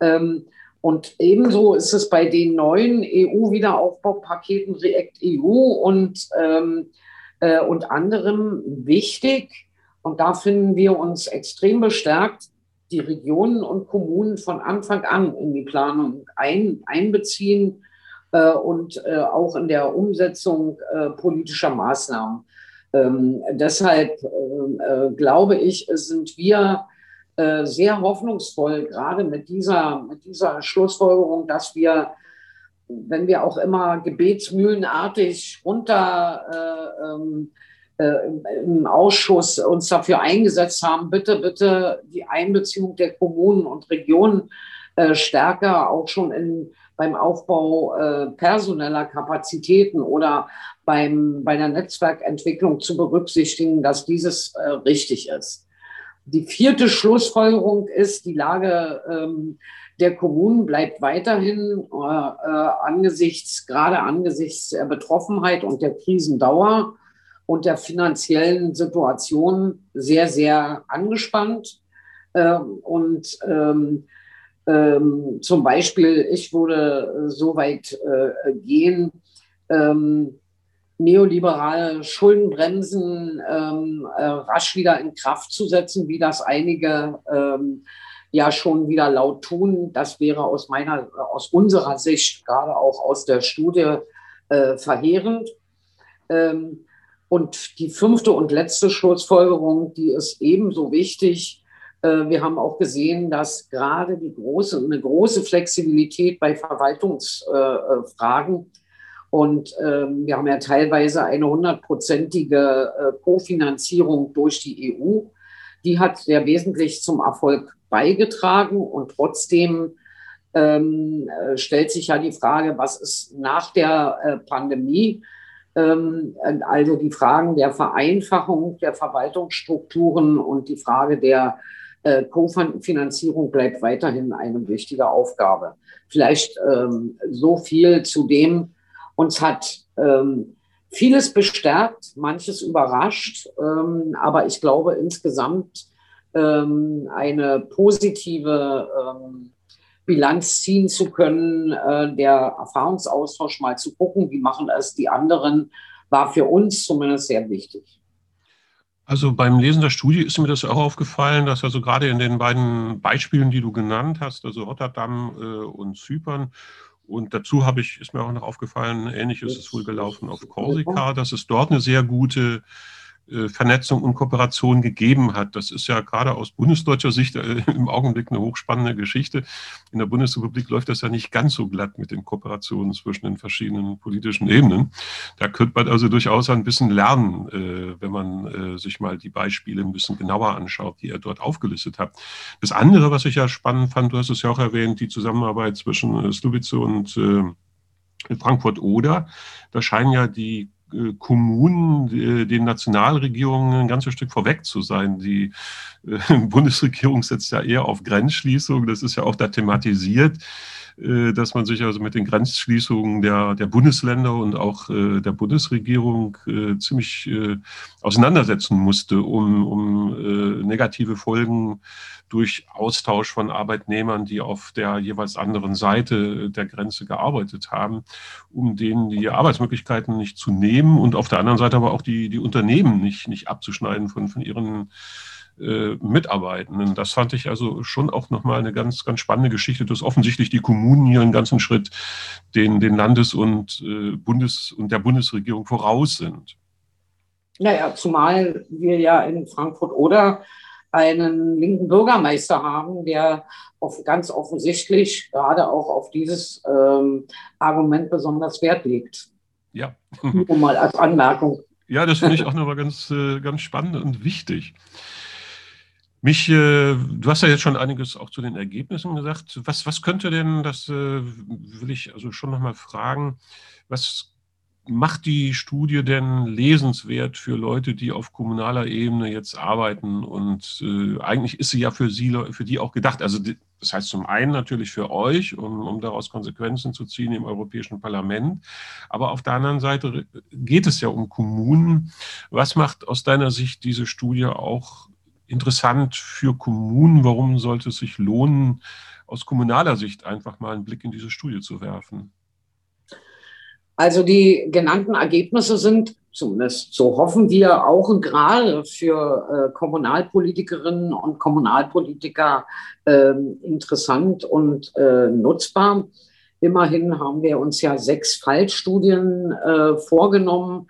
Ähm, 0.00 0.46
und 0.82 1.16
ebenso 1.18 1.74
ist 1.74 1.94
es 1.94 2.08
bei 2.10 2.26
den 2.26 2.54
neuen 2.54 3.02
EU-Wiederaufbaupaketen 3.02 4.74
React 4.74 5.18
EU 5.24 5.72
und, 5.82 6.28
ähm, 6.38 6.90
äh, 7.40 7.60
und 7.60 7.90
anderem 7.90 8.62
wichtig. 8.66 9.66
Und 10.02 10.20
da 10.20 10.34
finden 10.34 10.76
wir 10.76 10.96
uns 10.98 11.26
extrem 11.26 11.80
bestärkt, 11.80 12.44
die 12.92 13.00
Regionen 13.00 13.64
und 13.64 13.88
Kommunen 13.88 14.36
von 14.36 14.60
Anfang 14.60 15.04
an 15.04 15.34
in 15.34 15.54
die 15.54 15.64
Planung 15.64 16.26
ein, 16.36 16.82
einbeziehen 16.86 17.82
äh, 18.32 18.52
und 18.52 19.02
äh, 19.06 19.18
auch 19.18 19.54
in 19.56 19.68
der 19.68 19.94
Umsetzung 19.94 20.78
äh, 20.92 21.10
politischer 21.10 21.70
Maßnahmen. 21.70 22.44
Ähm, 22.92 23.42
deshalb 23.52 24.18
glaube 25.16 25.56
ich, 25.56 25.88
sind 25.92 26.36
wir 26.38 26.86
sehr 27.64 28.00
hoffnungsvoll, 28.00 28.86
gerade 28.86 29.22
mit 29.22 29.50
dieser, 29.50 30.02
mit 30.02 30.24
dieser 30.24 30.62
Schlussfolgerung, 30.62 31.46
dass 31.46 31.74
wir, 31.74 32.12
wenn 32.88 33.26
wir 33.26 33.44
auch 33.44 33.58
immer 33.58 34.00
gebetsmühlenartig 34.00 35.60
runter 35.62 36.94
ähm, 37.04 37.50
im 37.98 38.86
Ausschuss 38.86 39.58
uns 39.58 39.88
dafür 39.88 40.20
eingesetzt 40.20 40.82
haben, 40.82 41.10
bitte, 41.10 41.36
bitte 41.40 42.02
die 42.04 42.24
Einbeziehung 42.24 42.96
der 42.96 43.12
Kommunen 43.12 43.66
und 43.66 43.90
Regionen 43.90 44.48
stärker 45.12 45.90
auch 45.90 46.08
schon 46.08 46.32
in 46.32 46.70
beim 46.96 47.14
Aufbau 47.14 47.96
äh, 47.96 48.26
personeller 48.32 49.04
Kapazitäten 49.04 50.00
oder 50.00 50.48
beim, 50.84 51.44
bei 51.44 51.56
der 51.56 51.68
Netzwerkentwicklung 51.68 52.80
zu 52.80 52.96
berücksichtigen, 52.96 53.82
dass 53.82 54.06
dieses 54.06 54.54
äh, 54.54 54.68
richtig 54.70 55.28
ist. 55.28 55.66
Die 56.24 56.42
vierte 56.42 56.88
Schlussfolgerung 56.88 57.86
ist, 57.86 58.24
die 58.24 58.34
Lage 58.34 59.02
ähm, 59.08 59.58
der 60.00 60.14
Kommunen 60.14 60.66
bleibt 60.66 61.00
weiterhin 61.00 61.86
äh, 61.92 61.96
äh, 61.96 62.70
angesichts, 62.82 63.66
gerade 63.66 64.00
angesichts 64.00 64.70
der 64.70 64.84
Betroffenheit 64.84 65.64
und 65.64 65.82
der 65.82 65.94
Krisendauer 65.94 66.94
und 67.46 67.64
der 67.64 67.76
finanziellen 67.76 68.74
Situation 68.74 69.86
sehr, 69.94 70.28
sehr 70.28 70.84
angespannt. 70.88 71.80
Ähm, 72.34 72.78
und 72.82 73.38
ähm, 73.46 74.08
Ähm, 74.66 75.38
zum 75.42 75.62
Beispiel, 75.62 76.26
ich 76.30 76.52
würde 76.52 77.24
so 77.28 77.54
weit 77.54 77.92
äh, 77.92 78.52
gehen, 78.54 79.12
ähm, 79.68 80.40
neoliberale 80.98 82.02
Schuldenbremsen 82.02 83.42
ähm, 83.48 84.08
äh, 84.16 84.24
rasch 84.24 84.76
wieder 84.76 84.98
in 84.98 85.14
Kraft 85.14 85.52
zu 85.52 85.66
setzen, 85.66 86.08
wie 86.08 86.18
das 86.18 86.40
einige 86.40 87.18
ähm, 87.32 87.84
ja 88.30 88.50
schon 88.50 88.88
wieder 88.88 89.10
laut 89.10 89.42
tun. 89.42 89.92
Das 89.92 90.20
wäre 90.20 90.42
aus 90.44 90.68
meiner, 90.68 91.08
aus 91.32 91.48
unserer 91.52 91.98
Sicht, 91.98 92.44
gerade 92.46 92.76
auch 92.76 93.04
aus 93.04 93.24
der 93.24 93.40
Studie, 93.40 93.98
äh, 94.48 94.76
verheerend. 94.78 95.50
Ähm, 96.28 96.86
und 97.28 97.78
die 97.78 97.90
fünfte 97.90 98.32
und 98.32 98.52
letzte 98.52 98.88
Schlussfolgerung, 98.88 99.94
die 99.94 100.10
ist 100.10 100.40
ebenso 100.40 100.92
wichtig. 100.92 101.62
Äh, 102.06 102.28
wir 102.28 102.42
haben 102.42 102.58
auch 102.58 102.78
gesehen, 102.78 103.30
dass 103.30 103.68
gerade 103.68 104.16
die 104.16 104.34
große, 104.34 104.82
eine 104.84 105.00
große 105.00 105.42
Flexibilität 105.42 106.38
bei 106.38 106.54
Verwaltungsfragen 106.54 108.70
und 109.30 109.74
ähm, 109.84 110.26
wir 110.26 110.36
haben 110.36 110.46
ja 110.46 110.58
teilweise 110.58 111.24
eine 111.24 111.48
hundertprozentige 111.48 112.92
äh, 112.98 113.12
Kofinanzierung 113.22 114.32
durch 114.32 114.60
die 114.60 114.96
EU. 114.96 115.22
Die 115.84 115.98
hat 115.98 116.18
sehr 116.18 116.46
wesentlich 116.46 117.02
zum 117.02 117.20
Erfolg 117.20 117.76
beigetragen 117.90 118.78
und 118.78 119.12
trotzdem 119.14 119.96
ähm, 120.54 121.28
äh, 121.28 121.56
stellt 121.56 121.90
sich 121.90 122.06
ja 122.06 122.18
die 122.18 122.32
Frage, 122.32 122.78
was 122.78 123.00
ist 123.00 123.38
nach 123.38 123.72
der 123.72 124.18
äh, 124.22 124.36
Pandemie? 124.38 125.22
Ähm, 125.74 126.36
also 126.66 126.96
die 126.96 127.10
Fragen 127.10 127.56
der 127.56 127.72
Vereinfachung 127.72 128.78
der 128.78 128.94
Verwaltungsstrukturen 128.94 130.38
und 130.38 130.68
die 130.68 130.78
Frage 130.78 131.18
der 131.18 131.58
äh, 132.02 132.24
Kofinanzierung 132.24 133.50
bleibt 133.50 133.82
weiterhin 133.82 134.32
eine 134.32 134.66
wichtige 134.68 135.08
Aufgabe. 135.08 135.74
Vielleicht 136.08 136.58
ähm, 136.70 137.18
so 137.30 137.56
viel 137.56 138.02
zu 138.04 138.26
dem, 138.26 138.74
uns 139.16 139.40
hat 139.40 139.80
ähm, 139.96 140.56
vieles 140.90 141.32
bestärkt, 141.32 142.16
manches 142.16 142.62
überrascht, 142.62 143.48
ähm, 143.58 144.16
aber 144.20 144.46
ich 144.46 144.60
glaube 144.60 144.94
insgesamt 144.94 145.86
ähm, 146.34 147.08
eine 147.14 147.60
positive 147.60 148.88
ähm, 149.00 149.52
Bilanz 150.04 150.60
ziehen 150.62 150.88
zu 150.88 151.10
können, 151.10 151.72
äh, 151.72 152.14
der 152.14 152.56
Erfahrungsaustausch 152.58 153.60
mal 153.60 153.76
zu 153.76 153.94
gucken, 153.96 154.30
wie 154.30 154.38
machen 154.38 154.70
es 154.78 154.94
die 154.94 155.08
anderen, 155.08 155.72
war 156.08 156.32
für 156.32 156.44
uns 156.44 156.84
zumindest 156.84 157.26
sehr 157.26 157.48
wichtig. 157.50 158.00
Also 159.06 159.32
beim 159.32 159.60
Lesen 159.60 159.80
der 159.80 159.90
Studie 159.90 160.22
ist 160.22 160.36
mir 160.38 160.48
das 160.48 160.64
auch 160.64 160.76
aufgefallen, 160.76 161.46
dass 161.46 161.62
also 161.62 161.80
gerade 161.80 162.08
in 162.08 162.18
den 162.18 162.38
beiden 162.38 163.00
Beispielen, 163.00 163.52
die 163.52 163.60
du 163.60 163.70
genannt 163.70 164.18
hast, 164.20 164.44
also 164.44 164.64
Rotterdam 164.64 165.32
äh, 165.40 165.44
und 165.64 165.96
Zypern, 165.96 166.50
und 167.06 167.32
dazu 167.32 167.64
habe 167.64 167.80
ich, 167.80 168.00
ist 168.00 168.14
mir 168.14 168.22
auch 168.22 168.32
noch 168.32 168.42
aufgefallen, 168.42 169.06
ähnliches 169.06 169.56
ist 169.56 169.72
wohl 169.72 169.84
gelaufen 169.84 170.28
auf 170.28 170.40
Korsika, 170.48 171.12
dass 171.12 171.30
es 171.30 171.46
dort 171.46 171.70
eine 171.70 171.80
sehr 171.80 172.02
gute 172.02 172.64
Vernetzung 173.48 174.02
und 174.02 174.14
Kooperation 174.14 174.82
gegeben 174.82 175.34
hat. 175.34 175.56
Das 175.56 175.70
ist 175.70 175.88
ja 175.88 176.00
gerade 176.00 176.34
aus 176.34 176.52
bundesdeutscher 176.52 177.10
Sicht 177.10 177.34
äh, 177.34 177.62
im 177.66 177.88
Augenblick 177.88 178.30
eine 178.30 178.40
hochspannende 178.40 178.94
Geschichte. 178.94 179.44
In 179.90 179.98
der 179.98 180.06
Bundesrepublik 180.06 180.68
läuft 180.70 180.88
das 180.88 181.00
ja 181.00 181.08
nicht 181.08 181.32
ganz 181.32 181.54
so 181.54 181.66
glatt 181.66 181.98
mit 181.98 182.12
den 182.12 182.24
Kooperationen 182.24 182.92
zwischen 182.92 183.26
den 183.26 183.36
verschiedenen 183.36 183.98
politischen 183.98 184.48
Ebenen. 184.48 184.92
Da 185.38 185.48
könnte 185.48 185.72
man 185.74 185.88
also 185.88 186.08
durchaus 186.08 186.50
ein 186.50 186.62
bisschen 186.62 186.90
lernen, 186.90 187.48
äh, 187.48 188.00
wenn 188.00 188.10
man 188.10 188.78
sich 188.78 189.00
mal 189.00 189.18
die 189.18 189.28
Beispiele 189.28 189.82
ein 189.82 189.92
bisschen 189.92 190.16
genauer 190.16 190.54
anschaut, 190.54 191.02
die 191.02 191.08
ihr 191.08 191.18
dort 191.18 191.40
aufgelistet 191.40 191.98
habt. 191.98 192.18
Das 192.60 192.72
andere, 192.72 193.10
was 193.10 193.24
ich 193.24 193.34
ja 193.34 193.48
spannend 193.48 193.92
fand, 193.92 194.12
du 194.12 194.18
hast 194.18 194.30
es 194.30 194.42
ja 194.42 194.50
auch 194.50 194.58
erwähnt, 194.58 195.00
die 195.00 195.08
Zusammenarbeit 195.08 195.76
zwischen 195.76 196.32
Slubice 196.32 196.74
und 196.74 197.18
Frankfurt-Oder. 198.34 199.28
Da 199.72 199.82
scheinen 199.82 200.12
ja 200.12 200.26
die 200.26 200.62
äh, 200.62 200.75
Kommunen, 201.18 202.08
äh, 202.42 202.46
den 202.46 202.64
Nationalregierungen 202.64 203.80
ein 203.80 203.88
ganzes 203.88 204.12
Stück 204.12 204.30
vorweg 204.30 204.64
zu 204.64 204.82
sein. 204.82 205.18
Die 205.18 205.52
äh, 206.06 206.38
Bundesregierung 206.46 207.22
setzt 207.22 207.50
ja 207.50 207.60
eher 207.60 207.84
auf 207.84 208.04
Grenzschließung. 208.04 208.86
Das 208.86 209.02
ist 209.02 209.16
ja 209.16 209.24
auch 209.24 209.34
da 209.34 209.48
thematisiert, 209.48 210.38
dass 210.98 211.54
man 211.54 211.66
sich 211.66 211.82
also 211.82 212.00
mit 212.00 212.14
den 212.14 212.24
Grenzschließungen 212.24 213.20
der, 213.20 213.54
der 213.54 213.66
Bundesländer 213.66 214.34
und 214.34 214.54
auch 214.56 214.86
der 214.88 215.32
Bundesregierung 215.32 216.38
ziemlich 216.78 217.30
auseinandersetzen 218.00 218.78
musste, 218.78 219.20
um, 219.20 219.66
um 219.66 220.66
negative 220.66 221.16
Folgen 221.16 221.80
durch 222.28 222.66
Austausch 222.72 223.30
von 223.30 223.50
Arbeitnehmern, 223.50 224.24
die 224.24 224.40
auf 224.40 224.72
der 224.74 224.98
jeweils 224.98 225.36
anderen 225.36 225.74
Seite 225.74 226.50
der 226.50 226.66
Grenze 226.66 227.06
gearbeitet 227.06 227.70
haben, 227.70 228.04
um 228.50 228.76
denen 228.76 229.10
die 229.10 229.28
Arbeitsmöglichkeiten 229.28 230.16
nicht 230.16 230.36
zu 230.36 230.50
nehmen 230.50 230.98
und 230.98 231.14
auf 231.14 231.28
der 231.28 231.38
anderen 231.38 231.58
Seite 231.58 231.76
aber 231.76 231.92
auch 231.92 232.02
die, 232.02 232.28
die 232.28 232.38
Unternehmen 232.38 233.00
nicht, 233.00 233.28
nicht 233.28 233.48
abzuschneiden 233.48 234.08
von, 234.08 234.28
von 234.28 234.42
ihren 234.42 234.90
äh, 235.60 235.96
Mitarbeitenden. 236.00 236.94
Das 236.94 237.12
fand 237.12 237.32
ich 237.32 237.48
also 237.48 237.82
schon 237.82 238.10
auch 238.10 238.30
nochmal 238.30 238.58
eine 238.58 238.72
ganz, 238.72 239.04
ganz 239.04 239.20
spannende 239.20 239.50
Geschichte, 239.50 239.84
dass 239.84 240.02
offensichtlich 240.02 240.50
die 240.50 240.60
Kommunen 240.60 241.06
hier 241.06 241.20
einen 241.20 241.32
ganzen 241.32 241.60
Schritt 241.60 241.90
den, 242.54 242.80
den 242.80 242.96
Landes- 242.96 243.34
und 243.34 243.82
äh, 243.84 244.16
Bundes- 244.16 244.72
und 244.72 244.92
der 244.92 244.98
Bundesregierung 244.98 245.66
voraus 245.66 246.18
sind. 246.18 246.56
Naja, 247.58 247.94
zumal 247.94 248.66
wir 248.68 248.98
ja 248.98 249.22
in 249.22 249.46
Frankfurt 249.46 249.92
oder 249.92 250.42
einen 250.92 251.58
linken 251.58 251.88
Bürgermeister 251.88 252.62
haben, 252.62 253.04
der 253.04 253.44
auf, 253.80 254.02
ganz 254.04 254.30
offensichtlich 254.30 255.30
gerade 255.30 255.68
auch 255.68 255.88
auf 255.88 256.10
dieses 256.10 256.62
ähm, 256.66 257.24
Argument 257.58 258.10
besonders 258.10 258.62
Wert 258.62 258.84
legt. 258.84 259.28
Ja. 259.72 259.94
Nur 260.22 260.56
mal 260.56 260.76
als 260.76 260.94
Anmerkung. 260.94 261.60
Ja, 261.88 262.06
das 262.06 262.18
finde 262.18 262.34
ich 262.34 262.44
auch 262.44 262.54
nochmal 262.54 262.76
ganz, 262.76 263.10
äh, 263.10 263.40
ganz 263.40 263.60
spannend 263.60 263.96
und 263.96 264.24
wichtig. 264.24 264.74
Mich, 266.26 266.48
äh, 266.48 266.96
du 266.96 267.30
hast 267.30 267.42
ja 267.42 267.48
jetzt 267.48 267.60
schon 267.60 267.76
einiges 267.76 268.16
auch 268.16 268.30
zu 268.30 268.42
den 268.42 268.56
Ergebnissen 268.56 269.14
gesagt. 269.14 269.60
Was, 269.62 269.86
was 269.86 270.02
könnte 270.02 270.28
denn, 270.28 270.64
das 270.64 270.88
äh, 270.88 270.92
will 271.22 271.88
ich 271.88 272.12
also 272.14 272.32
schon 272.32 272.50
nochmal 272.50 272.74
fragen, 272.74 273.38
was 273.86 274.34
macht 274.88 275.24
die 275.26 275.54
Studie 275.54 276.02
denn 276.02 276.46
lesenswert 276.46 277.36
für 277.36 277.54
Leute, 277.54 277.94
die 277.94 278.10
auf 278.10 278.32
kommunaler 278.32 278.88
Ebene 278.88 279.30
jetzt 279.30 279.56
arbeiten? 279.56 280.24
Und 280.24 280.82
äh, 280.82 281.20
eigentlich 281.20 281.60
ist 281.60 281.70
sie 281.70 281.78
ja 281.78 281.92
für 281.92 282.10
sie, 282.10 282.36
für 282.50 282.64
die 282.64 282.80
auch 282.80 282.90
gedacht. 282.90 283.22
Also 283.22 283.38
das 283.78 283.92
heißt 283.92 284.08
zum 284.08 284.26
einen 284.26 284.50
natürlich 284.50 284.90
für 284.90 285.12
euch, 285.12 285.56
um, 285.56 285.86
um 285.86 286.00
daraus 286.00 286.28
Konsequenzen 286.28 286.92
zu 286.92 287.04
ziehen 287.04 287.34
im 287.34 287.44
Europäischen 287.44 288.00
Parlament. 288.00 288.64
Aber 289.08 289.30
auf 289.30 289.42
der 289.42 289.52
anderen 289.52 289.78
Seite 289.78 290.26
geht 290.50 290.88
es 290.88 291.00
ja 291.00 291.06
um 291.06 291.28
Kommunen. 291.28 292.12
Was 292.50 292.74
macht 292.74 293.06
aus 293.06 293.22
deiner 293.22 293.52
Sicht 293.52 293.84
diese 293.84 294.06
Studie 294.06 294.46
auch 294.46 295.08
interessant 295.46 296.16
für 296.16 296.54
Kommunen? 296.56 297.24
Warum 297.24 297.58
sollte 297.58 297.88
es 297.90 297.96
sich 297.96 298.18
lohnen, 298.18 298.82
aus 299.26 299.44
kommunaler 299.44 299.96
Sicht 299.96 300.24
einfach 300.24 300.60
mal 300.60 300.74
einen 300.74 300.84
Blick 300.84 301.04
in 301.04 301.10
diese 301.10 301.30
Studie 301.30 301.60
zu 301.60 301.80
werfen? 301.80 302.32
Also 303.96 304.22
die 304.22 304.68
genannten 304.70 305.14
Ergebnisse 305.14 305.78
sind, 305.78 306.14
zumindest 306.32 306.92
so 306.92 307.16
hoffen 307.16 307.48
wir, 307.48 307.86
auch 307.86 308.20
gerade 308.20 308.84
für 308.84 309.70
äh, 309.70 309.72
Kommunalpolitikerinnen 309.72 311.14
und 311.14 311.38
Kommunalpolitiker 311.38 312.66
äh, 313.06 313.30
interessant 313.62 314.44
und 314.44 314.92
äh, 314.96 315.28
nutzbar. 315.28 316.08
Immerhin 316.60 317.18
haben 317.18 317.42
wir 317.42 317.58
uns 317.58 317.80
ja 317.80 317.96
sechs 317.96 318.36
Fallstudien 318.36 319.52
äh, 319.52 319.96
vorgenommen 319.96 320.88